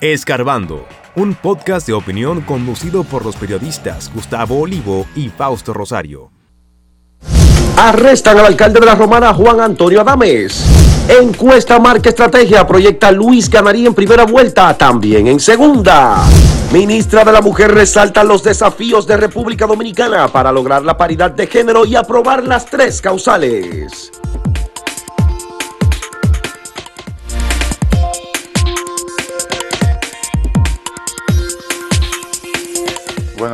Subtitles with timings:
[0.00, 0.86] Escarbando,
[1.16, 6.30] un podcast de opinión conducido por los periodistas Gustavo Olivo y Fausto Rosario.
[7.76, 10.64] Arrestan al alcalde de la Romana, Juan Antonio Adames.
[11.08, 16.22] Encuesta Marca Estrategia proyecta Luis ganaría en primera vuelta, también en segunda.
[16.72, 21.48] Ministra de la Mujer resalta los desafíos de República Dominicana para lograr la paridad de
[21.48, 24.12] género y aprobar las tres causales.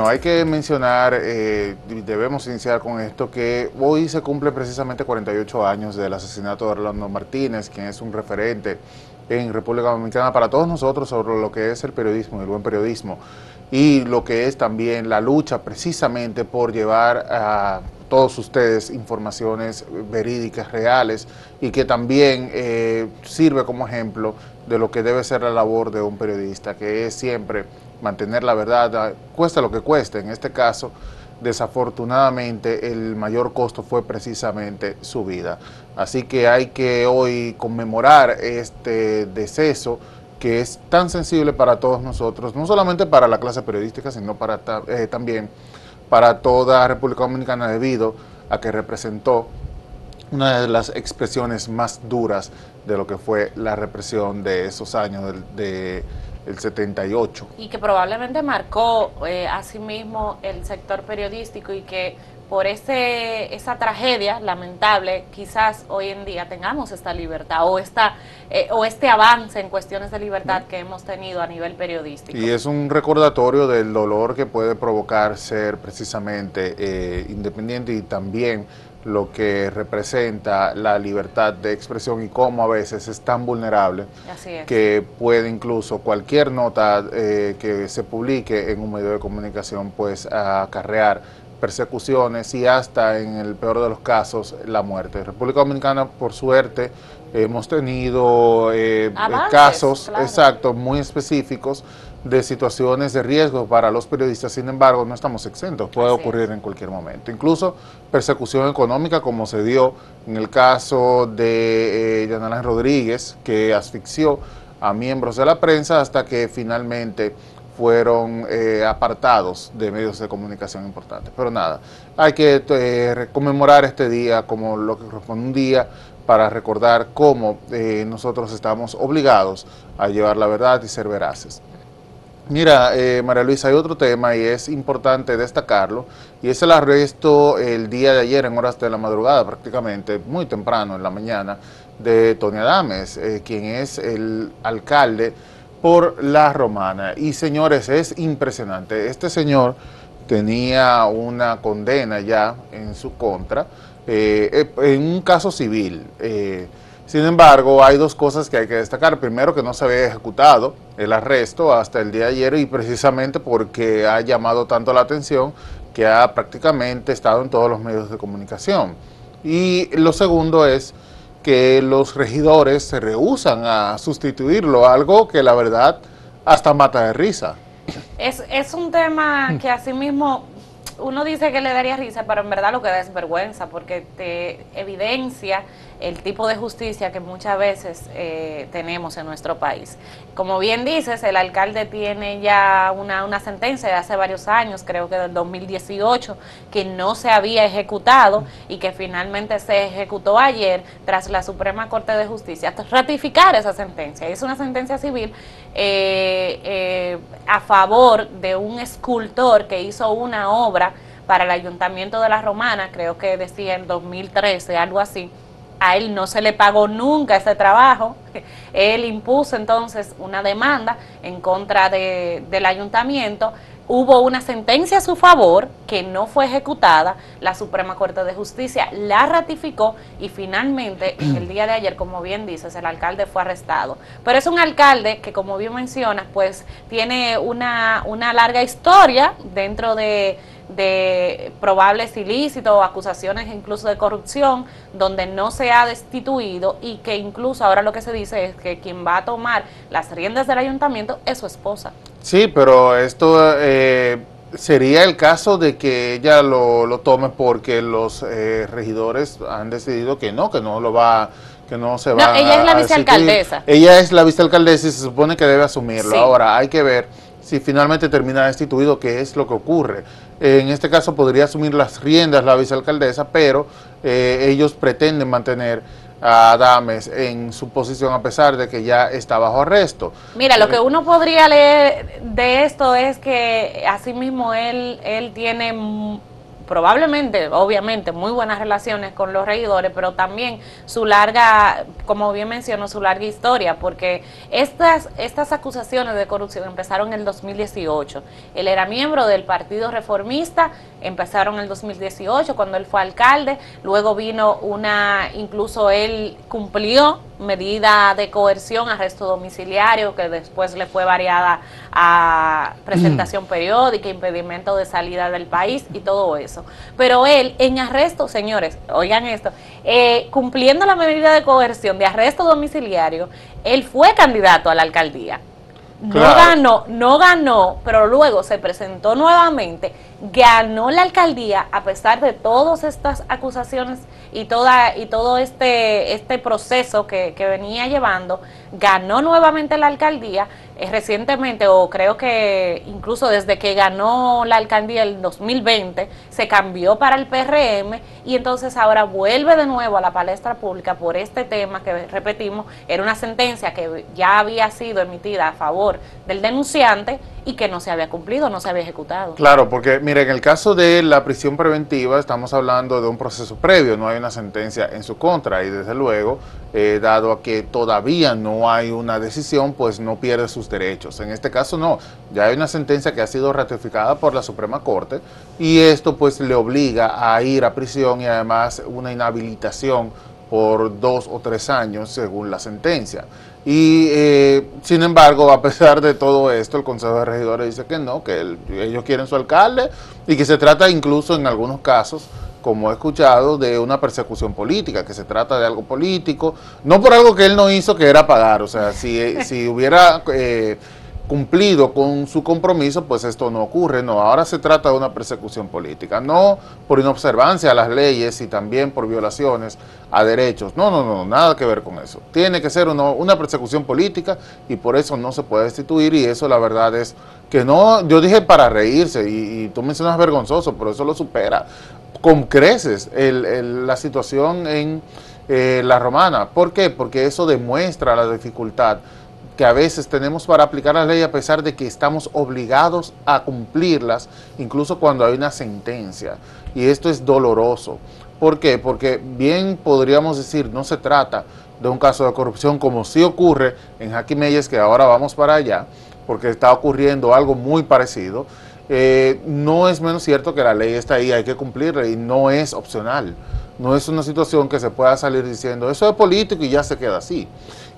[0.04, 5.66] Bueno, hay que mencionar, eh, debemos iniciar con esto, que hoy se cumple precisamente 48
[5.66, 8.76] años del asesinato de Orlando Martínez, quien es un referente
[9.30, 13.16] en República Dominicana para todos nosotros sobre lo que es el periodismo, el buen periodismo,
[13.70, 20.70] y lo que es también la lucha precisamente por llevar a todos ustedes informaciones verídicas,
[20.70, 21.26] reales,
[21.60, 24.34] y que también eh, sirve como ejemplo
[24.66, 27.64] de lo que debe ser la labor de un periodista, que es siempre
[28.02, 30.20] mantener la verdad, cuesta lo que cueste.
[30.20, 30.90] En este caso,
[31.40, 35.58] desafortunadamente, el mayor costo fue precisamente su vida.
[35.96, 39.98] Así que hay que hoy conmemorar este deceso
[40.38, 44.60] que es tan sensible para todos nosotros, no solamente para la clase periodística, sino para
[44.88, 45.48] eh, también
[46.08, 48.14] para toda República Dominicana debido
[48.50, 49.48] a que representó
[50.30, 52.50] una de las expresiones más duras
[52.86, 56.04] de lo que fue la represión de esos años de
[56.46, 57.46] el 78.
[57.58, 62.16] Y que probablemente marcó eh, asimismo el sector periodístico y que
[62.48, 68.14] por ese, esa tragedia lamentable quizás hoy en día tengamos esta libertad o, esta,
[68.50, 72.36] eh, o este avance en cuestiones de libertad que hemos tenido a nivel periodístico.
[72.36, 78.66] Y es un recordatorio del dolor que puede provocar ser precisamente eh, independiente y también
[79.04, 84.06] lo que representa la libertad de expresión y cómo a veces es tan vulnerable
[84.66, 90.26] que puede incluso cualquier nota eh, que se publique en un medio de comunicación pues
[90.26, 91.22] acarrear
[91.60, 95.24] persecuciones y hasta en el peor de los casos la muerte.
[95.24, 96.90] República Dominicana por suerte
[97.32, 99.12] hemos tenido eh,
[99.50, 101.84] casos exactos muy específicos
[102.24, 106.60] de situaciones de riesgo para los periodistas, sin embargo, no estamos exentos, puede ocurrir en
[106.60, 107.30] cualquier momento.
[107.30, 107.76] Incluso
[108.10, 109.92] persecución económica, como se dio
[110.26, 114.38] en el caso de eh, Rodríguez, que asfixió
[114.80, 117.34] a miembros de la prensa hasta que finalmente
[117.76, 121.32] fueron eh, apartados de medios de comunicación importantes.
[121.36, 121.80] Pero nada,
[122.16, 125.88] hay que eh, conmemorar este día como lo que corresponde un día
[126.26, 129.66] para recordar cómo eh, nosotros estamos obligados
[129.98, 131.60] a llevar la verdad y ser veraces.
[132.48, 136.04] Mira, eh, María Luisa, hay otro tema y es importante destacarlo,
[136.42, 140.44] y es el arresto el día de ayer en horas de la madrugada, prácticamente muy
[140.44, 141.56] temprano en la mañana,
[141.98, 145.32] de Tony Adames, quien es el alcalde
[145.84, 147.12] por La Romana.
[147.14, 149.74] Y señores, es impresionante, este señor
[150.26, 153.66] tenía una condena ya en su contra,
[154.06, 156.06] eh, en un caso civil.
[157.04, 159.20] Sin embargo, hay dos cosas que hay que destacar.
[159.20, 163.38] Primero, que no se había ejecutado el arresto hasta el día de ayer y precisamente
[163.38, 165.52] porque ha llamado tanto la atención
[165.92, 168.94] que ha prácticamente estado en todos los medios de comunicación.
[169.44, 170.94] Y lo segundo es
[171.44, 176.00] que los regidores se rehusan a sustituirlo, algo que la verdad
[176.44, 177.54] hasta mata de risa.
[178.18, 180.46] Es, es un tema que asimismo
[180.98, 184.04] uno dice que le daría risa, pero en verdad lo que da es vergüenza, porque
[184.16, 185.62] te evidencia
[186.00, 189.96] el tipo de justicia que muchas veces eh, tenemos en nuestro país.
[190.34, 195.08] Como bien dices, el alcalde tiene ya una, una sentencia de hace varios años, creo
[195.08, 196.36] que del 2018,
[196.70, 202.12] que no se había ejecutado y que finalmente se ejecutó ayer tras la Suprema Corte
[202.12, 204.28] de Justicia ratificar esa sentencia.
[204.28, 205.32] Es una sentencia civil
[205.74, 210.92] eh, eh, a favor de un escultor que hizo una obra
[211.26, 215.30] para el Ayuntamiento de la Romana, creo que decía en 2013, algo así,
[215.80, 218.16] a él no se le pagó nunca ese trabajo.
[218.72, 223.52] Él impuso entonces una demanda en contra del ayuntamiento.
[223.86, 227.16] Hubo una sentencia a su favor que no fue ejecutada.
[227.40, 232.46] La Suprema Corte de Justicia la ratificó y finalmente el día de ayer, como bien
[232.46, 233.98] dices, el alcalde fue arrestado.
[234.24, 239.94] Pero es un alcalde que, como bien mencionas, pues tiene una, una larga historia dentro
[239.94, 240.38] de
[240.68, 247.64] de probables ilícitos acusaciones incluso de corrupción, donde no se ha destituido y que incluso
[247.64, 251.18] ahora lo que se dice es que quien va a tomar las riendas del ayuntamiento
[251.26, 251.92] es su esposa.
[252.24, 254.18] Sí, pero esto eh,
[254.54, 260.18] sería el caso de que ella lo, lo tome porque los eh, regidores han decidido
[260.18, 261.28] que no, que no lo va
[261.68, 263.62] que no se va no, ella es la vicealcaldesa.
[263.66, 266.16] Ella es la vicealcaldesa y se supone que debe asumirlo.
[266.16, 267.08] Ahora, hay que ver
[267.42, 270.04] si finalmente termina destituido, qué es lo que ocurre.
[270.40, 273.66] en este caso podría asumir las riendas la vicealcaldesa, pero
[274.02, 275.82] eh, ellos pretenden mantener
[276.24, 280.12] a Adames en su posición a pesar de que ya está bajo arresto.
[280.34, 286.18] Mira, lo que uno podría leer de esto es que asimismo él, él tiene
[286.66, 292.88] probablemente, obviamente, muy buenas relaciones con los regidores, pero también su larga, como bien mencionó,
[292.88, 298.22] su larga historia, porque estas, estas acusaciones de corrupción empezaron en el 2018.
[298.54, 300.70] Él era miembro del Partido Reformista,
[301.00, 308.14] empezaron en el 2018 cuando él fue alcalde, luego vino una, incluso él cumplió medida
[308.14, 311.60] de coerción, arresto domiciliario, que después le fue variada
[311.92, 316.53] a presentación periódica, impedimento de salida del país y todo eso.
[316.96, 319.50] Pero él en arresto, señores, oigan esto,
[319.82, 323.28] eh, cumpliendo la medida de coerción de arresto domiciliario,
[323.64, 325.40] él fue candidato a la alcaldía.
[326.00, 329.94] No ganó, no ganó, pero luego se presentó nuevamente,
[330.32, 334.00] ganó la alcaldía a pesar de todas estas acusaciones
[334.32, 338.42] y toda y todo este este proceso que, que venía llevando,
[338.72, 340.48] ganó nuevamente la alcaldía
[340.90, 347.16] recientemente, o creo que incluso desde que ganó la alcaldía el 2020, se cambió para
[347.16, 351.82] el PRM y entonces ahora vuelve de nuevo a la palestra pública por este tema
[351.82, 357.54] que, repetimos, era una sentencia que ya había sido emitida a favor del denunciante y
[357.54, 359.34] que no se había cumplido, no se había ejecutado.
[359.34, 363.56] Claro, porque mire, en el caso de la prisión preventiva estamos hablando de un proceso
[363.56, 366.38] previo, no hay una sentencia en su contra y desde luego,
[366.72, 371.20] eh, dado a que todavía no hay una decisión, pues no pierde sus derechos.
[371.20, 371.98] En este caso no,
[372.32, 375.20] ya hay una sentencia que ha sido ratificada por la Suprema Corte
[375.58, 380.10] y esto pues le obliga a ir a prisión y además una inhabilitación
[380.48, 383.24] por dos o tres años según la sentencia.
[383.66, 387.98] Y eh, sin embargo, a pesar de todo esto, el Consejo de Regidores dice que
[387.98, 389.90] no, que ellos quieren su alcalde
[390.26, 392.26] y que se trata incluso en algunos casos,
[392.60, 397.14] como he escuchado, de una persecución política, que se trata de algo político, no por
[397.14, 400.22] algo que él no hizo, que era pagar, o sea, si, si hubiera...
[400.32, 400.78] Eh,
[401.26, 405.68] cumplido con su compromiso, pues esto no ocurre, no, ahora se trata de una persecución
[405.68, 409.78] política, no por inobservancia a las leyes y también por violaciones
[410.10, 413.84] a derechos, no, no, no, nada que ver con eso, tiene que ser una persecución
[413.84, 414.36] política
[414.68, 417.14] y por eso no se puede destituir y eso la verdad es
[417.48, 421.66] que no, yo dije para reírse y, tú mencionas vergonzoso, pero eso lo supera
[422.20, 425.02] con creces la situación en
[425.48, 426.90] eh, la romana, ¿por qué?
[426.90, 428.98] Porque eso demuestra la dificultad
[429.56, 433.44] que a veces tenemos para aplicar la ley a pesar de que estamos obligados a
[433.44, 434.28] cumplirlas,
[434.58, 436.36] incluso cuando hay una sentencia.
[436.74, 437.98] Y esto es doloroso.
[438.40, 438.78] ¿Por qué?
[438.78, 441.44] Porque bien podríamos decir, no se trata
[441.80, 445.54] de un caso de corrupción como sí ocurre en Jackie Meyes, que ahora vamos para
[445.54, 445.86] allá,
[446.26, 448.46] porque está ocurriendo algo muy parecido.
[448.88, 452.50] Eh, no es menos cierto que la ley está ahí, hay que cumplirla y no
[452.50, 453.34] es opcional.
[453.78, 456.96] No es una situación que se pueda salir diciendo, eso es político y ya se
[456.96, 457.48] queda así.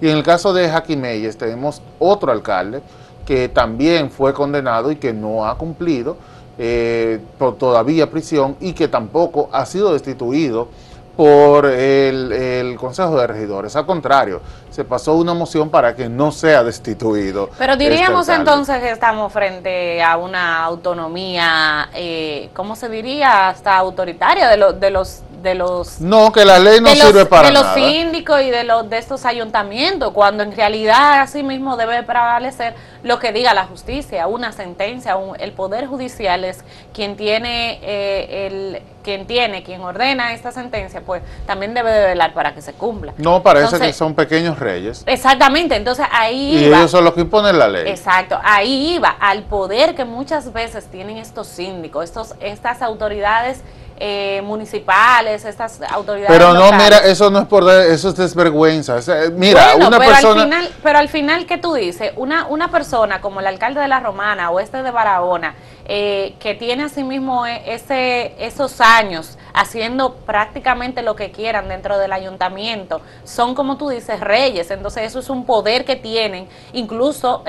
[0.00, 2.82] Y en el caso de Meyes tenemos otro alcalde
[3.26, 6.16] que también fue condenado y que no ha cumplido
[6.58, 10.68] eh, por todavía prisión y que tampoco ha sido destituido
[11.16, 13.74] por el, Consejo de Regidores.
[13.74, 14.40] Al contrario,
[14.70, 17.48] se pasó una moción para que no sea destituido.
[17.58, 23.48] Pero este diríamos entonces que estamos frente a una autonomía, eh, ¿cómo se diría?
[23.48, 27.54] Hasta autoritaria de, de los de los no que la ley no sirve para de
[27.54, 32.74] los síndicos y de los de estos ayuntamientos cuando en realidad así mismo debe prevalecer
[33.06, 38.82] lo que diga la justicia una sentencia el poder judicial es quien tiene eh, el
[39.04, 43.14] quien tiene quien ordena esta sentencia pues también debe de velar para que se cumpla
[43.18, 47.56] no parece que son pequeños reyes exactamente entonces ahí y ellos son los que imponen
[47.56, 52.82] la ley exacto ahí iba al poder que muchas veces tienen estos síndicos estos estas
[52.82, 53.62] autoridades
[53.98, 56.28] eh, municipales, estas autoridades.
[56.28, 58.98] Pero no, mira, eso no es por eso es desvergüenza.
[58.98, 60.42] Eh, mira, una pero persona.
[60.42, 62.12] Al final, pero al final, ¿qué tú dices?
[62.16, 66.54] Una, una persona como el alcalde de la Romana o este de Barahona, eh, que
[66.54, 73.54] tiene asimismo e, ese, esos años haciendo prácticamente lo que quieran dentro del ayuntamiento, son
[73.54, 77.42] como tú dices, reyes, entonces eso es un poder que tienen incluso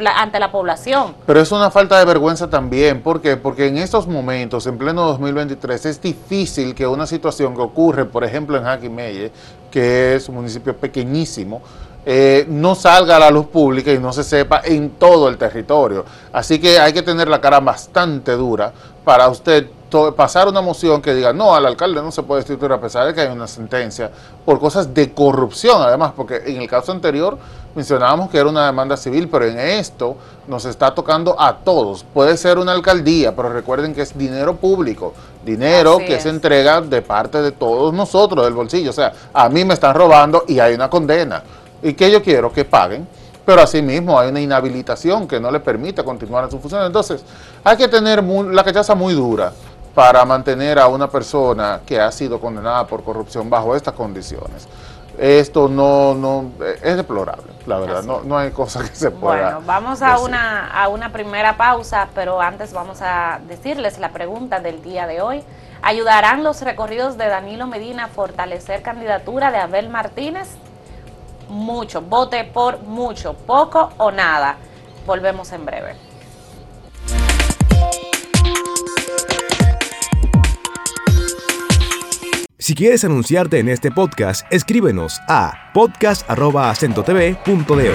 [0.00, 1.14] la, ante la población.
[1.26, 3.36] Pero es una falta de vergüenza también, ¿por qué?
[3.36, 8.24] Porque en estos momentos, en pleno 2023, es difícil que una situación que ocurre, por
[8.24, 9.30] ejemplo, en Jaquimelle,
[9.70, 11.60] que es un municipio pequeñísimo,
[12.10, 16.06] eh, no salga a la luz pública y no se sepa en todo el territorio.
[16.32, 18.72] Así que hay que tener la cara bastante dura
[19.04, 19.66] para usted
[20.16, 23.12] pasar una moción que diga, no, al alcalde no se puede destituir a pesar de
[23.12, 24.10] que hay una sentencia
[24.46, 27.36] por cosas de corrupción, además, porque en el caso anterior
[27.74, 32.04] mencionábamos que era una demanda civil, pero en esto nos está tocando a todos.
[32.14, 35.12] Puede ser una alcaldía, pero recuerden que es dinero público,
[35.44, 38.90] dinero que se entrega de parte de todos nosotros, del bolsillo.
[38.90, 41.42] O sea, a mí me están robando y hay una condena.
[41.82, 42.52] ¿Y que yo quiero?
[42.52, 43.06] Que paguen
[43.48, 46.84] pero asimismo hay una inhabilitación que no le permite continuar en su función.
[46.84, 47.24] Entonces,
[47.64, 49.54] hay que tener la cachaza muy dura
[49.94, 54.68] para mantener a una persona que ha sido condenada por corrupción bajo estas condiciones.
[55.16, 56.50] Esto no, no
[56.82, 59.54] es deplorable, la verdad, no, no, hay cosa que se pueda.
[59.54, 64.60] Bueno, vamos a una, a una primera pausa, pero antes vamos a decirles la pregunta
[64.60, 65.42] del día de hoy.
[65.80, 70.48] ¿Ayudarán los recorridos de Danilo Medina a fortalecer candidatura de Abel Martínez?
[71.48, 74.56] Mucho, vote por mucho, poco o nada.
[75.06, 75.94] Volvemos en breve.
[82.58, 87.94] Si quieres anunciarte en este podcast, escríbenos a podcast.acentotv.de.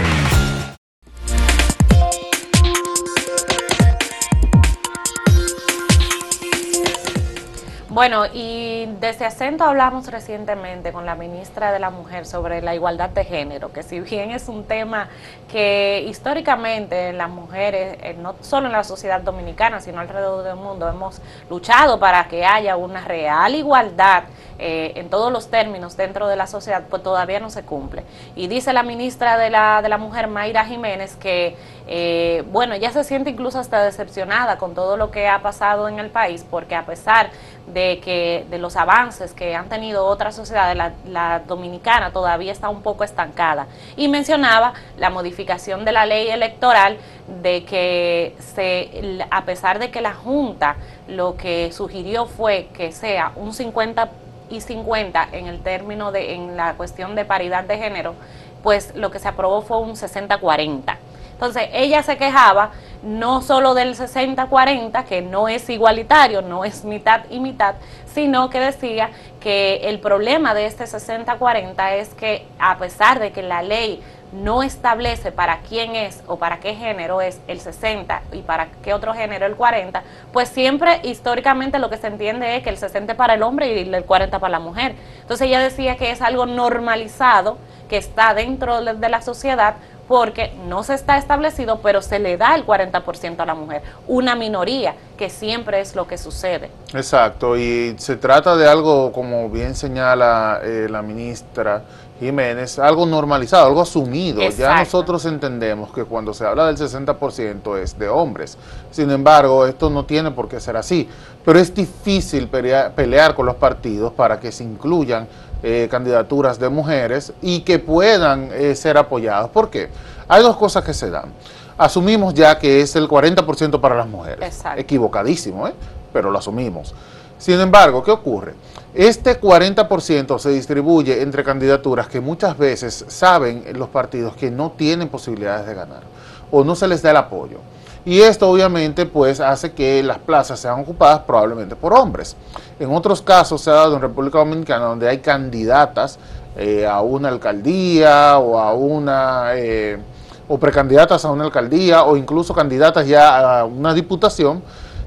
[7.90, 13.10] Bueno, y desde acento hablamos recientemente con la ministra de la Mujer sobre la igualdad
[13.10, 15.10] de género, que si bien es un tema
[15.52, 20.88] que históricamente las mujeres, eh, no solo en la sociedad dominicana, sino alrededor del mundo,
[20.90, 24.24] hemos luchado para que haya una real igualdad
[24.60, 28.04] eh, en todos los términos dentro de la sociedad, pues todavía no se cumple.
[28.36, 31.56] Y dice la ministra de la, de la Mujer, Mayra Jiménez, que,
[31.88, 36.00] eh, bueno, ella se siente incluso hasta decepcionada con todo lo que ha pasado en
[36.00, 37.30] el país, porque a pesar
[37.68, 42.70] de que de los avances que han tenido otras sociedades, la, la dominicana todavía está
[42.70, 43.68] un poco estancada.
[43.98, 46.98] Y mencionaba la modificación de la ley electoral
[47.42, 50.76] de que se, a pesar de que la Junta
[51.08, 54.10] lo que sugirió fue que sea un 50
[54.50, 58.16] y 50 en el término de, en la cuestión de paridad de género,
[58.62, 60.98] pues lo que se aprobó fue un 60-40.
[61.44, 62.72] Entonces, ella se quejaba
[63.04, 68.62] no solo del 60-40, que no es igualitario, no es mitad y mitad, sino que
[68.62, 69.10] decía
[69.42, 74.64] que el problema de este 60-40 es que a pesar de que la ley no
[74.64, 79.14] establece para quién es o para qué género es el 60 y para qué otro
[79.14, 83.18] género el 40, pues siempre históricamente lo que se entiende es que el 60 es
[83.18, 84.96] para el hombre y el 40 para la mujer.
[85.22, 87.58] Entonces ella decía que es algo normalizado
[87.90, 89.76] que está dentro de la sociedad
[90.08, 94.36] porque no se está establecido, pero se le da el 40% a la mujer, una
[94.36, 96.70] minoría, que siempre es lo que sucede.
[96.94, 101.84] Exacto, y se trata de algo, como bien señala eh, la ministra,
[102.20, 104.42] Jiménez, algo normalizado, algo asumido.
[104.50, 108.58] Ya nosotros entendemos que cuando se habla del 60% es de hombres.
[108.92, 111.10] Sin embargo, esto no tiene por qué ser así.
[111.44, 115.28] Pero es difícil pelear, con los partidos para que se incluyan
[115.64, 119.50] eh, candidaturas de mujeres y que puedan eh, ser apoyados.
[119.50, 119.90] ¿Por qué?
[120.28, 121.32] Hay dos cosas que se dan.
[121.78, 124.62] Asumimos ya que es el 40% para las mujeres.
[124.76, 125.74] Equivocadísimo, ¿eh?
[126.12, 126.94] pero lo asumimos.
[127.38, 128.54] Sin embargo, ¿qué ocurre?
[128.94, 135.10] Este 40% se distribuye entre candidaturas que muchas veces saben los partidos que no tienen
[135.10, 136.04] posibilidades de ganar
[136.52, 137.58] o no se les da el apoyo.
[138.06, 142.36] Y esto obviamente pues hace que las plazas sean ocupadas probablemente por hombres.
[142.80, 146.20] En otros casos se ha dado en República Dominicana donde hay candidatas
[146.58, 149.52] eh, a una alcaldía o a una...
[149.56, 149.98] Eh,
[150.46, 154.62] o precandidatas a una alcaldía o incluso candidatas ya a una diputación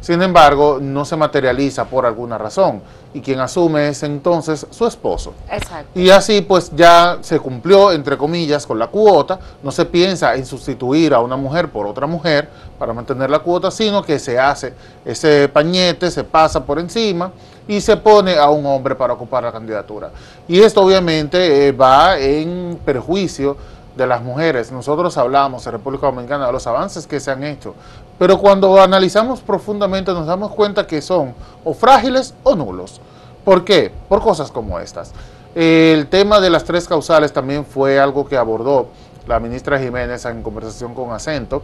[0.06, 2.80] sin embargo, no se materializa por alguna razón
[3.12, 5.34] y quien asume es entonces su esposo.
[5.50, 5.98] Exacto.
[5.98, 10.46] Y así pues ya se cumplió, entre comillas, con la cuota, no se piensa en
[10.46, 12.48] sustituir a una mujer por otra mujer
[12.78, 17.32] para mantener la cuota, sino que se hace ese pañete, se pasa por encima
[17.66, 20.12] y se pone a un hombre para ocupar la candidatura.
[20.46, 23.56] Y esto obviamente eh, va en perjuicio
[23.96, 24.70] de las mujeres.
[24.70, 27.74] Nosotros hablamos en República Dominicana de los avances que se han hecho,
[28.18, 33.00] pero cuando analizamos profundamente nos damos cuenta que son o frágiles o nulos.
[33.44, 33.92] ¿Por qué?
[34.08, 35.12] Por cosas como estas.
[35.54, 38.88] El tema de las tres causales también fue algo que abordó
[39.26, 41.62] la ministra Jiménez en conversación con acento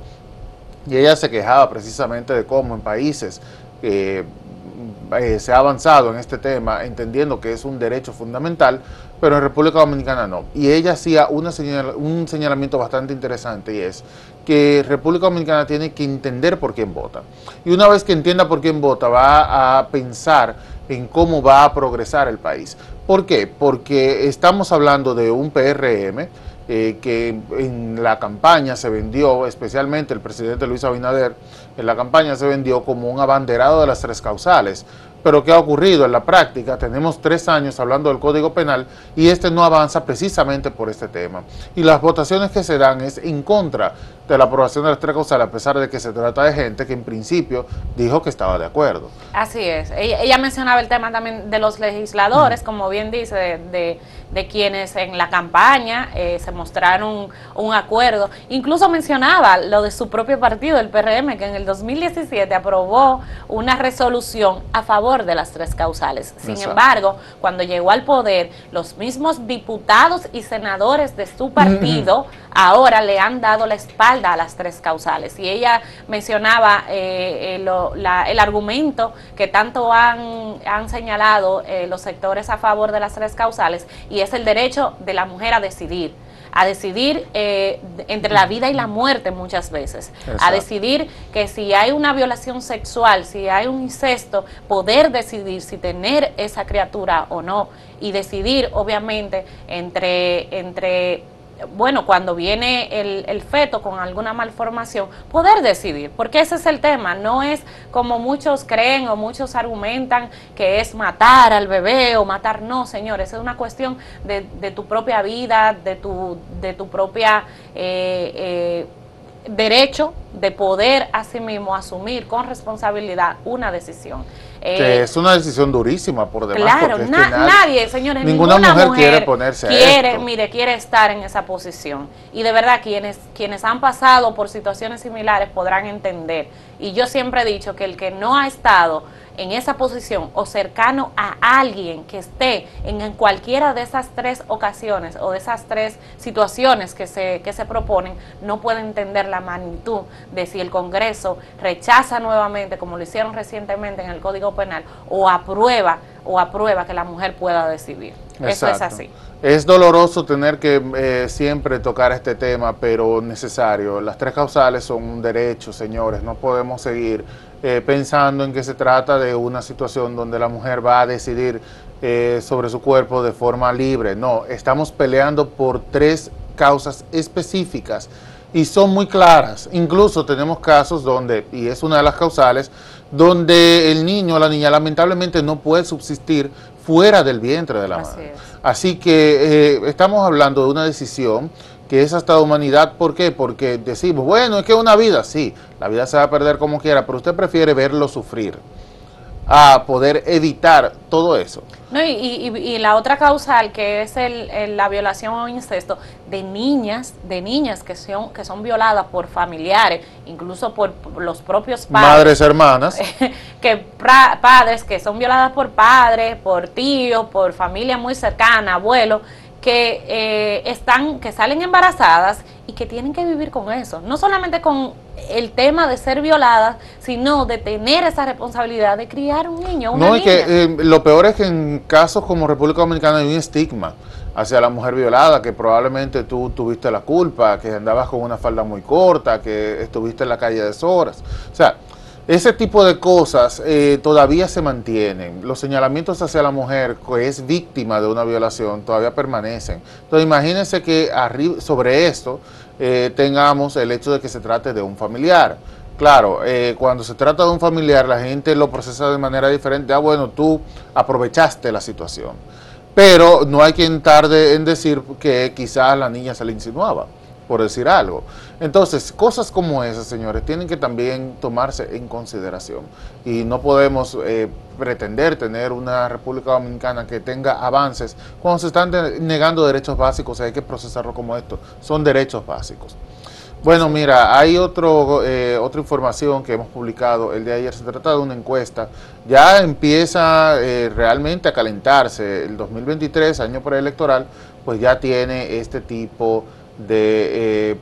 [0.86, 3.40] y ella se quejaba precisamente de cómo en países
[3.82, 4.24] eh,
[5.38, 8.80] se ha avanzado en este tema, entendiendo que es un derecho fundamental,
[9.22, 10.46] pero en República Dominicana no.
[10.52, 11.50] Y ella hacía una
[11.94, 14.02] un señalamiento bastante interesante y es
[14.44, 17.22] que República Dominicana tiene que entender por quién vota.
[17.64, 20.56] Y una vez que entienda por quién vota, va a pensar
[20.88, 22.76] en cómo va a progresar el país.
[23.06, 23.46] ¿Por qué?
[23.46, 26.26] Porque estamos hablando de un PRM
[26.68, 31.36] eh, que en la campaña se vendió, especialmente el presidente Luis Abinader,
[31.76, 34.84] en la campaña se vendió como un abanderado de las tres causales.
[35.22, 36.76] Pero ¿qué ha ocurrido en la práctica?
[36.76, 41.42] Tenemos tres años hablando del Código Penal y este no avanza precisamente por este tema.
[41.76, 43.94] Y las votaciones que se dan es en contra
[44.32, 46.86] de la aprobación de las tres causales, a pesar de que se trata de gente
[46.86, 49.10] que en principio dijo que estaba de acuerdo.
[49.34, 49.92] Así es.
[49.94, 54.00] Ella, mencionaba el tema también de los legisladores, como bien dice, de,
[54.32, 58.30] de, quienes en la campaña eh, se mostraron un, acuerdo.
[58.48, 63.76] Incluso mencionaba lo de su propio partido, el PRM, que en el 2017 aprobó una
[63.76, 66.34] resolución a favor de las tres causales.
[66.38, 73.00] Sin embargo, cuando llegó al poder, los mismos diputados y senadores de su partido ahora
[73.02, 75.38] le han dado la espalda a las tres causales.
[75.38, 82.50] Y ella mencionaba eh, eh, el argumento que tanto han, han señalado eh, los sectores
[82.50, 86.14] a favor de las tres causales, y es el derecho de la mujer a decidir
[86.54, 91.92] a decidir entre la vida y la muerte muchas veces, a decidir que si hay
[91.92, 97.70] una violación sexual, si hay un incesto, poder decidir si tener esa criatura o no
[98.02, 101.24] y decidir obviamente entre, entre
[101.76, 107.14] bueno, cuando viene el, feto con alguna malformación, poder decidir, porque ese es el tema,
[107.14, 112.62] no es como muchos creen o muchos argumentan que es matar al bebé o matar,
[112.62, 117.44] no, señores, es una cuestión de, de tu propia vida, de tu, de tu propia...
[117.74, 118.86] Eh, eh,
[119.48, 124.24] derecho de poder asimismo asumir con responsabilidad una decisión.
[124.62, 126.78] Que eh, es una decisión durísima por demás.
[126.78, 132.08] Claro, nadie, señores, ninguna, mujer, quiere ponerse quiere, Mire, quiere estar en esa posición.
[132.32, 136.48] Y de verdad, quienes, quienes han pasado por situaciones similares podrán entender.
[136.78, 139.02] Y yo siempre he dicho que el que no ha estado
[139.36, 145.16] en esa posición o cercano a alguien que esté en, cualquiera de esas tres ocasiones
[145.20, 150.02] o de esas tres situaciones que se, que se proponen, no puede entender la magnitud
[150.32, 155.28] de si el Congreso rechaza nuevamente, como lo hicieron recientemente en el Código Penal, o
[155.28, 158.14] aprueba o aprueba que la mujer pueda decidir.
[158.40, 159.10] Eso es así.
[159.42, 164.00] Es doloroso tener que eh, siempre tocar este tema, pero necesario.
[164.00, 166.22] Las tres causales son un derecho, señores.
[166.22, 167.24] No podemos seguir
[167.62, 171.60] eh, pensando en que se trata de una situación donde la mujer va a decidir
[172.00, 174.16] eh, sobre su cuerpo de forma libre.
[174.16, 178.08] No, estamos peleando por tres causas específicas
[178.52, 179.68] y son muy claras.
[179.72, 182.70] Incluso tenemos casos donde, y es una de las causales,
[183.10, 186.50] donde el niño o la niña lamentablemente no puede subsistir
[186.84, 188.34] fuera del vientre de la madre.
[188.62, 191.50] Así que eh, estamos hablando de una decisión
[191.92, 192.94] que es hasta humanidad.
[192.96, 193.32] ¿Por qué?
[193.32, 196.80] Porque decimos, bueno, es que una vida, sí, la vida se va a perder como
[196.80, 198.58] quiera, pero usted prefiere verlo sufrir
[199.46, 201.62] a poder evitar todo eso.
[201.90, 205.98] No, y, y, la otra causal que es el, la violación o incesto
[206.30, 211.84] de niñas, de niñas que son, que son violadas por familiares, incluso por los propios
[211.84, 212.08] padres.
[212.08, 212.98] Madres, hermanas.
[213.60, 213.76] que
[214.40, 219.20] padres que son violadas por padres, por tíos, por familia muy cercana, abuelos
[219.62, 224.00] que eh, están, que salen embarazadas y que tienen que vivir con eso.
[224.02, 224.92] No solamente con
[225.30, 229.92] el tema de ser violadas, sino de tener esa responsabilidad de criar un niño.
[229.92, 233.28] Una no, y que eh, lo peor es que en casos como República Dominicana hay
[233.28, 233.94] un estigma
[234.34, 238.64] hacia la mujer violada, que probablemente tú tuviste la culpa, que andabas con una falda
[238.64, 241.22] muy corta, que estuviste en la calle de horas.
[241.52, 241.76] O sea,
[242.28, 245.40] ese tipo de cosas eh, todavía se mantienen.
[245.42, 249.82] Los señalamientos hacia la mujer que es víctima de una violación todavía permanecen.
[250.04, 251.10] Entonces imagínense que
[251.58, 252.38] sobre esto
[252.78, 255.58] eh, tengamos el hecho de que se trate de un familiar.
[255.98, 259.92] Claro, eh, cuando se trata de un familiar la gente lo procesa de manera diferente.
[259.92, 260.60] Ah, bueno, tú
[260.94, 262.36] aprovechaste la situación.
[262.94, 267.06] Pero no hay quien tarde en decir que quizás la niña se le insinuaba
[267.48, 268.22] por decir algo.
[268.60, 272.82] Entonces, cosas como esas, señores, tienen que también tomarse en consideración.
[273.24, 278.90] Y no podemos eh, pretender tener una República Dominicana que tenga avances cuando se están
[279.26, 280.40] negando derechos básicos.
[280.40, 281.58] Hay que procesarlo como esto.
[281.80, 282.96] Son derechos básicos.
[283.64, 287.72] Bueno, mira, hay otro, eh, otra información que hemos publicado el de ayer.
[287.72, 288.88] Se trata de una encuesta.
[289.28, 292.44] Ya empieza eh, realmente a calentarse.
[292.46, 294.26] El 2023, año preelectoral,
[294.64, 297.76] pues ya tiene este tipo de de eh,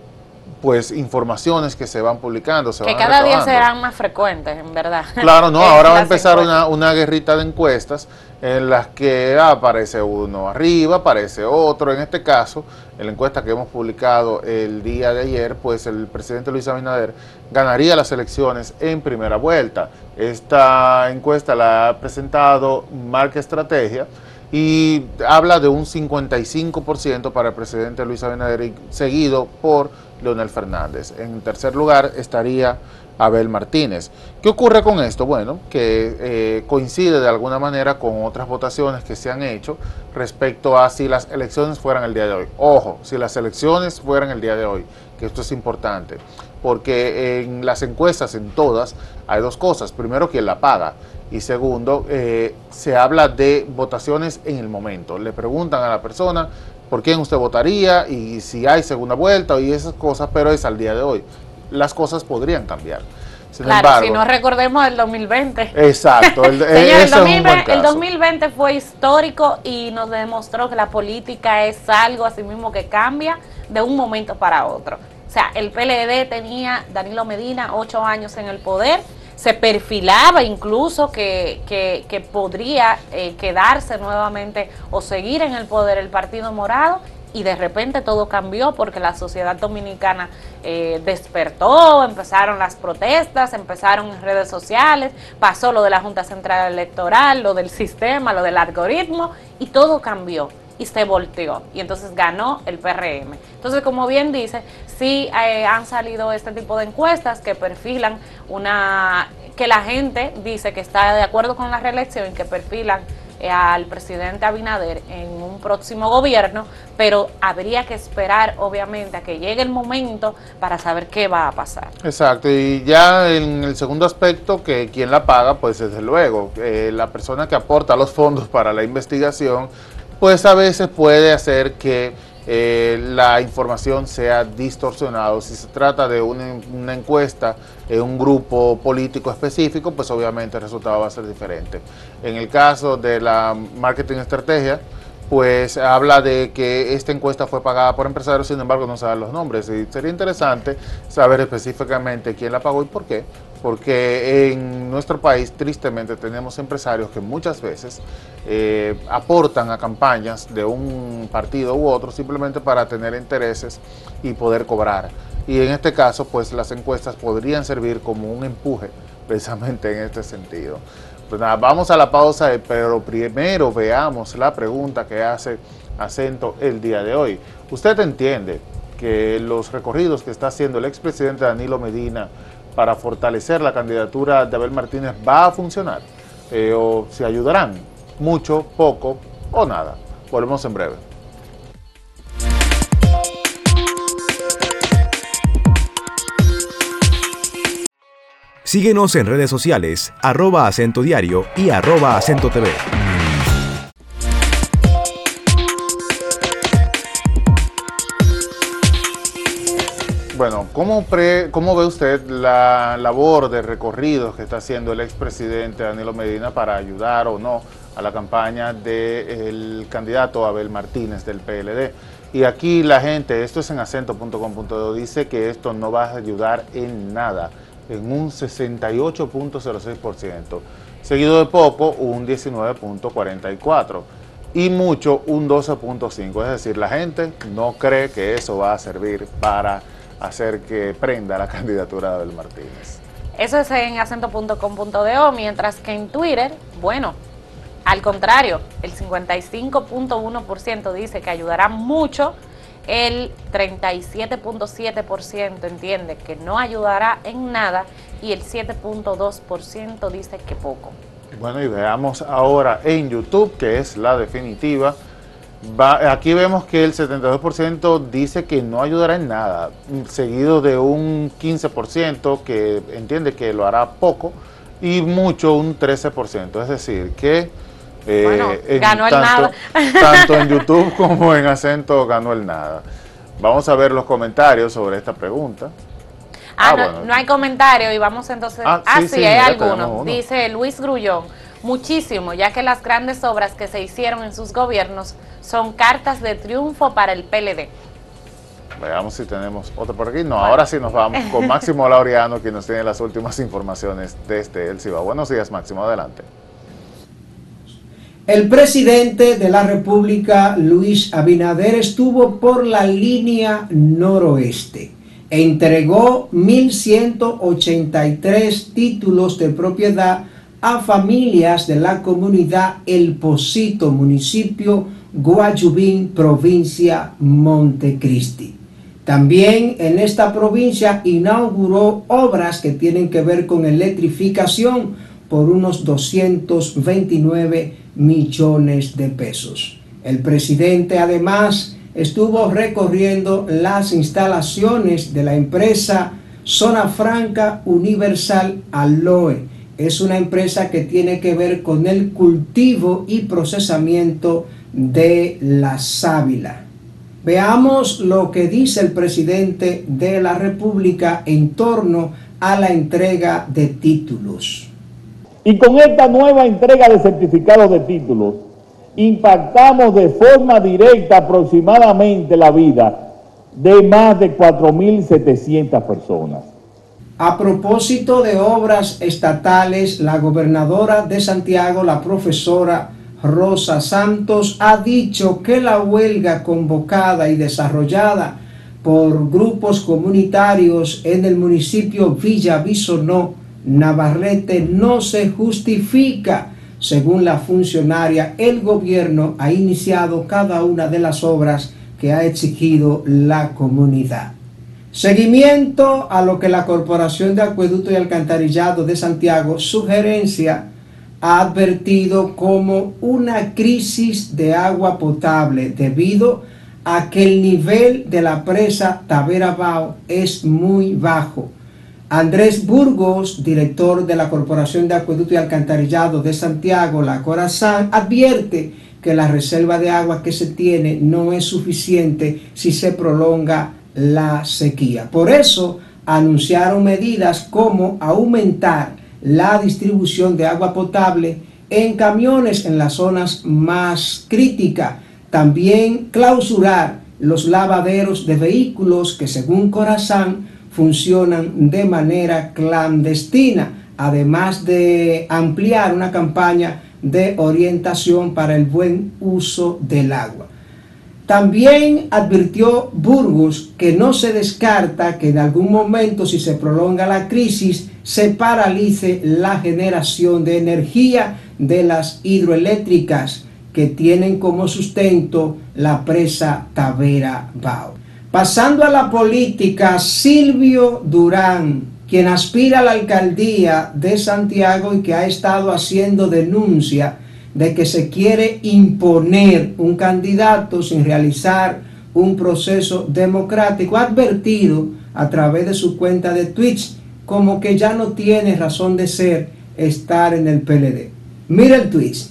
[0.60, 2.70] pues informaciones que se van publicando.
[2.70, 5.04] que cada día serán más frecuentes, en verdad.
[5.14, 8.08] Claro, no, ahora va a empezar una, una, guerrita de encuestas
[8.42, 11.92] en las que aparece uno arriba, aparece otro.
[11.92, 12.64] En este caso,
[12.98, 17.14] en la encuesta que hemos publicado el día de ayer, pues el presidente Luis Abinader
[17.50, 19.90] ganaría las elecciones en primera vuelta.
[20.16, 24.06] Esta encuesta la ha presentado Marca Estrategia
[24.52, 29.90] y habla de un 55% para el presidente Luis Abinader, seguido por
[30.22, 31.14] Leonel Fernández.
[31.18, 32.78] En tercer lugar estaría
[33.20, 34.10] Abel Martínez.
[34.42, 35.26] ¿Qué ocurre con esto?
[35.26, 39.76] Bueno, que eh, coincide de alguna manera con otras votaciones que se han hecho
[40.14, 42.46] respecto a si las elecciones fueran el día de hoy.
[42.56, 44.86] Ojo, si las elecciones fueran el día de hoy,
[45.18, 46.16] que esto es importante,
[46.62, 48.94] porque en las encuestas, en todas,
[49.26, 49.92] hay dos cosas.
[49.92, 50.94] Primero, quién la paga.
[51.30, 55.18] Y segundo, eh, se habla de votaciones en el momento.
[55.18, 56.48] Le preguntan a la persona
[56.88, 60.76] por quién usted votaría y si hay segunda vuelta y esas cosas, pero es al
[60.76, 61.22] día de hoy.
[61.70, 63.02] Las cosas podrían cambiar.
[63.56, 65.72] claro, si no recordemos el 2020.
[65.76, 66.44] Exacto.
[66.44, 72.24] El, el, 2020, el 2020 fue histórico y nos demostró que la política es algo
[72.24, 74.96] así mismo que cambia de un momento para otro.
[75.28, 79.00] O sea, el PLD tenía Danilo Medina ocho años en el poder
[79.40, 86.10] se perfilaba incluso que, que, podría eh, quedarse nuevamente o seguir en el poder el
[86.10, 87.00] Partido Morado
[87.32, 90.30] y de repente todo cambió porque la sociedad dominicana
[90.62, 96.72] eh, despertó, empezaron las protestas, empezaron en redes sociales, pasó lo de la Junta Central
[96.72, 100.48] Electoral, lo del sistema, lo del algoritmo y todo cambió
[100.80, 101.62] y se volteó.
[101.74, 103.34] Y entonces ganó el PRM.
[103.54, 109.28] Entonces, como bien dice, sí eh, han salido este tipo de encuestas que perfilan una,
[109.56, 113.02] que la gente dice que está de acuerdo con la reelección y que perfilan
[113.48, 119.62] al presidente Abinader en un próximo gobierno, pero habría que esperar obviamente a que llegue
[119.62, 121.88] el momento para saber qué va a pasar.
[122.04, 126.90] Exacto, y ya en el segundo aspecto, que quien la paga, pues desde luego, eh,
[126.92, 129.68] la persona que aporta los fondos para la investigación
[130.20, 132.12] pues a veces puede hacer que
[132.52, 135.40] eh, la información sea distorsionada.
[135.40, 137.54] Si se trata de una, encuesta
[137.88, 141.80] en un grupo político específico, pues obviamente el resultado va a ser diferente.
[142.24, 144.80] En el caso de la marketing estrategia,
[145.28, 149.32] pues habla de que esta encuesta fue pagada por empresarios, sin embargo no saben los
[149.32, 149.68] nombres.
[149.68, 150.76] Y sería interesante
[151.08, 153.22] saber específicamente quién la pagó y por qué
[153.62, 158.00] porque en nuestro país tristemente tenemos empresarios que muchas veces
[158.46, 163.80] eh, aportan a campañas de un partido u otro simplemente para tener intereses
[164.22, 165.10] y poder cobrar.
[165.46, 168.90] Y en este caso, pues las encuestas podrían servir como un empuje
[169.28, 170.78] precisamente en este sentido.
[171.28, 175.58] Pues nada, vamos a la pausa, pero primero veamos la pregunta que hace
[175.98, 177.38] acento el día de hoy.
[177.70, 178.60] ¿Usted entiende
[179.00, 182.28] que los recorridos que está haciendo el expresidente Danilo Medina
[182.74, 186.00] para fortalecer la candidatura de Abel Martínez va a funcionar
[186.50, 187.74] eh, o se ayudarán
[188.18, 189.18] mucho, poco
[189.50, 189.96] o nada.
[190.30, 190.94] Volvemos en breve.
[198.62, 202.68] Síguenos en redes sociales, arroba acento diario y arroba acento TV.
[210.40, 211.04] Bueno, ¿cómo,
[211.50, 216.76] ¿cómo ve usted la labor de recorridos que está haciendo el expresidente Danilo Medina para
[216.76, 217.60] ayudar o no
[217.94, 221.92] a la campaña del candidato Abel Martínez del PLD?
[222.32, 226.64] Y aquí la gente, esto es en acento.com.do, dice que esto no va a ayudar
[226.72, 227.50] en nada,
[227.90, 230.60] en un 68.06%,
[231.02, 234.02] seguido de poco un 19.44%
[234.54, 236.44] y mucho un 12.5%.
[236.44, 239.82] Es decir, la gente no cree que eso va a servir para
[240.20, 242.98] hacer que prenda la candidatura de Abel Martínez.
[243.38, 247.14] Eso es en acento.com.do, mientras que en Twitter, bueno,
[247.84, 252.34] al contrario, el 55.1% dice que ayudará mucho,
[252.86, 257.84] el 37.7% entiende que no ayudará en nada
[258.20, 260.92] y el 7.2% dice que poco.
[261.38, 264.96] Bueno, y veamos ahora en YouTube, que es la definitiva
[266.08, 269.70] aquí vemos que el 72% dice que no ayudará en nada,
[270.08, 274.32] seguido de un 15% que entiende que lo hará poco
[274.80, 276.62] y mucho un 13%.
[276.62, 277.50] Es decir, que
[278.06, 279.50] eh, ganó el nada.
[280.00, 282.82] tanto en YouTube como en acento ganó el nada.
[283.40, 285.70] Vamos a ver los comentarios sobre esta pregunta.
[286.56, 288.64] Ah, ah no, hay comentario y vamos entonces.
[288.66, 290.04] Ah, ah sí, hay algunos.
[290.04, 291.24] Dice Luis Grullón,
[291.62, 296.34] muchísimo, ya que las grandes obras que se hicieron en sus gobiernos son cartas de
[296.34, 297.68] triunfo para el PLD.
[298.80, 300.24] Veamos si tenemos otro por aquí.
[300.24, 304.68] No, ahora sí nos vamos con Máximo Laureano, quien nos tiene las últimas informaciones desde
[304.68, 305.00] El Ciba.
[305.00, 306.22] Buenos días, Máximo, adelante.
[308.26, 314.92] El presidente de la República, Luis Abinader, estuvo por la línea noroeste
[315.28, 320.24] e entregó 1.183 títulos de propiedad
[320.60, 328.54] a familias de la comunidad El Posito, municipio Guayubín, provincia Montecristi.
[329.04, 334.94] También en esta provincia inauguró obras que tienen que ver con electrificación
[335.28, 339.78] por unos 229 millones de pesos.
[340.04, 346.12] El presidente además estuvo recorriendo las instalaciones de la empresa
[346.44, 349.49] Zona Franca Universal Aloe.
[349.80, 356.64] Es una empresa que tiene que ver con el cultivo y procesamiento de la sábila.
[357.24, 363.68] Veamos lo que dice el presidente de la República en torno a la entrega de
[363.68, 364.68] títulos.
[365.44, 368.34] Y con esta nueva entrega de certificados de títulos,
[368.96, 373.14] impactamos de forma directa aproximadamente la vida
[373.56, 376.59] de más de 4.700 personas.
[377.22, 385.42] A propósito de obras estatales, la gobernadora de Santiago, la profesora Rosa Santos, ha dicho
[385.42, 388.38] que la huelga convocada y desarrollada
[388.82, 393.34] por grupos comunitarios en el municipio Villa Bisonó,
[393.66, 396.52] Navarrete, no se justifica.
[396.78, 403.02] Según la funcionaria, el gobierno ha iniciado cada una de las obras que ha exigido
[403.04, 404.39] la comunidad.
[404.92, 410.64] Seguimiento a lo que la Corporación de Acueducto y Alcantarillado de Santiago, sugerencia,
[411.20, 416.42] ha advertido como una crisis de agua potable debido
[416.84, 421.50] a que el nivel de la presa Tavera Bao es muy bajo.
[422.08, 428.74] Andrés Burgos, director de la Corporación de Acueducto y Alcantarillado de Santiago, la Corazán, advierte
[429.00, 434.44] que la reserva de agua que se tiene no es suficiente si se prolonga la
[434.44, 435.10] sequía.
[435.10, 442.94] Por eso anunciaron medidas como aumentar la distribución de agua potable en camiones en las
[442.94, 444.94] zonas más críticas.
[445.30, 455.26] También clausurar los lavaderos de vehículos que según Corazán funcionan de manera clandestina, además de
[455.28, 460.46] ampliar una campaña de orientación para el buen uso del agua.
[461.30, 467.28] También advirtió Burgos que no se descarta que en algún momento, si se prolonga la
[467.28, 476.04] crisis, se paralice la generación de energía de las hidroeléctricas que tienen como sustento la
[476.04, 477.94] presa Tavera Bao.
[478.32, 485.14] Pasando a la política, Silvio Durán, quien aspira a la alcaldía de Santiago y que
[485.14, 487.18] ha estado haciendo denuncia
[487.54, 491.80] de que se quiere imponer un candidato sin realizar
[492.14, 498.08] un proceso democrático, advertido a través de su cuenta de Twitch como que ya no
[498.08, 501.10] tiene razón de ser estar en el PLD.
[501.48, 502.28] Mira el Twitch.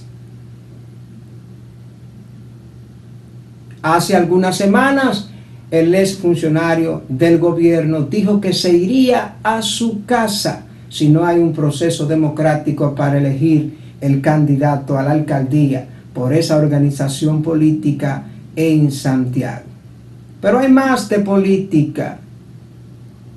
[3.82, 5.30] Hace algunas semanas
[5.70, 11.38] el ex funcionario del gobierno dijo que se iría a su casa si no hay
[11.38, 18.24] un proceso democrático para elegir el candidato a la alcaldía por esa organización política
[18.56, 19.64] en Santiago.
[20.40, 22.18] Pero hay más de política.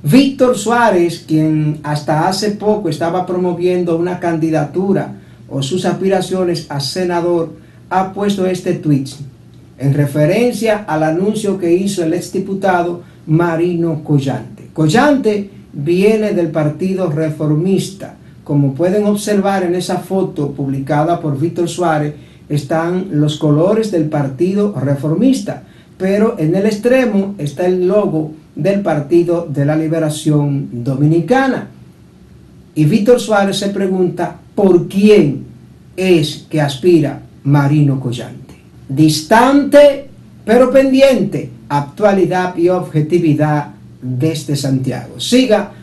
[0.04, 5.16] Víctor Suárez, quien hasta hace poco estaba promoviendo una candidatura
[5.50, 7.54] o sus aspiraciones a senador,
[7.90, 9.10] ha puesto este tweet
[9.78, 14.70] en referencia al anuncio que hizo el exdiputado Marino Collante.
[14.74, 18.16] Collante viene del Partido Reformista.
[18.44, 22.16] Como pueden observar en esa foto publicada por Víctor Suárez,
[22.50, 25.64] están los colores del Partido Reformista,
[25.98, 31.70] pero en el extremo está el logo del Partido de la Liberación Dominicana.
[32.76, 35.46] Y Víctor Suárez se pregunta, ¿por quién
[35.96, 38.44] es que aspira Marino Collante?
[38.88, 40.10] distante
[40.46, 43.70] pero pendiente, actualidad y objetividad
[44.02, 45.18] desde Santiago.
[45.18, 45.72] Siga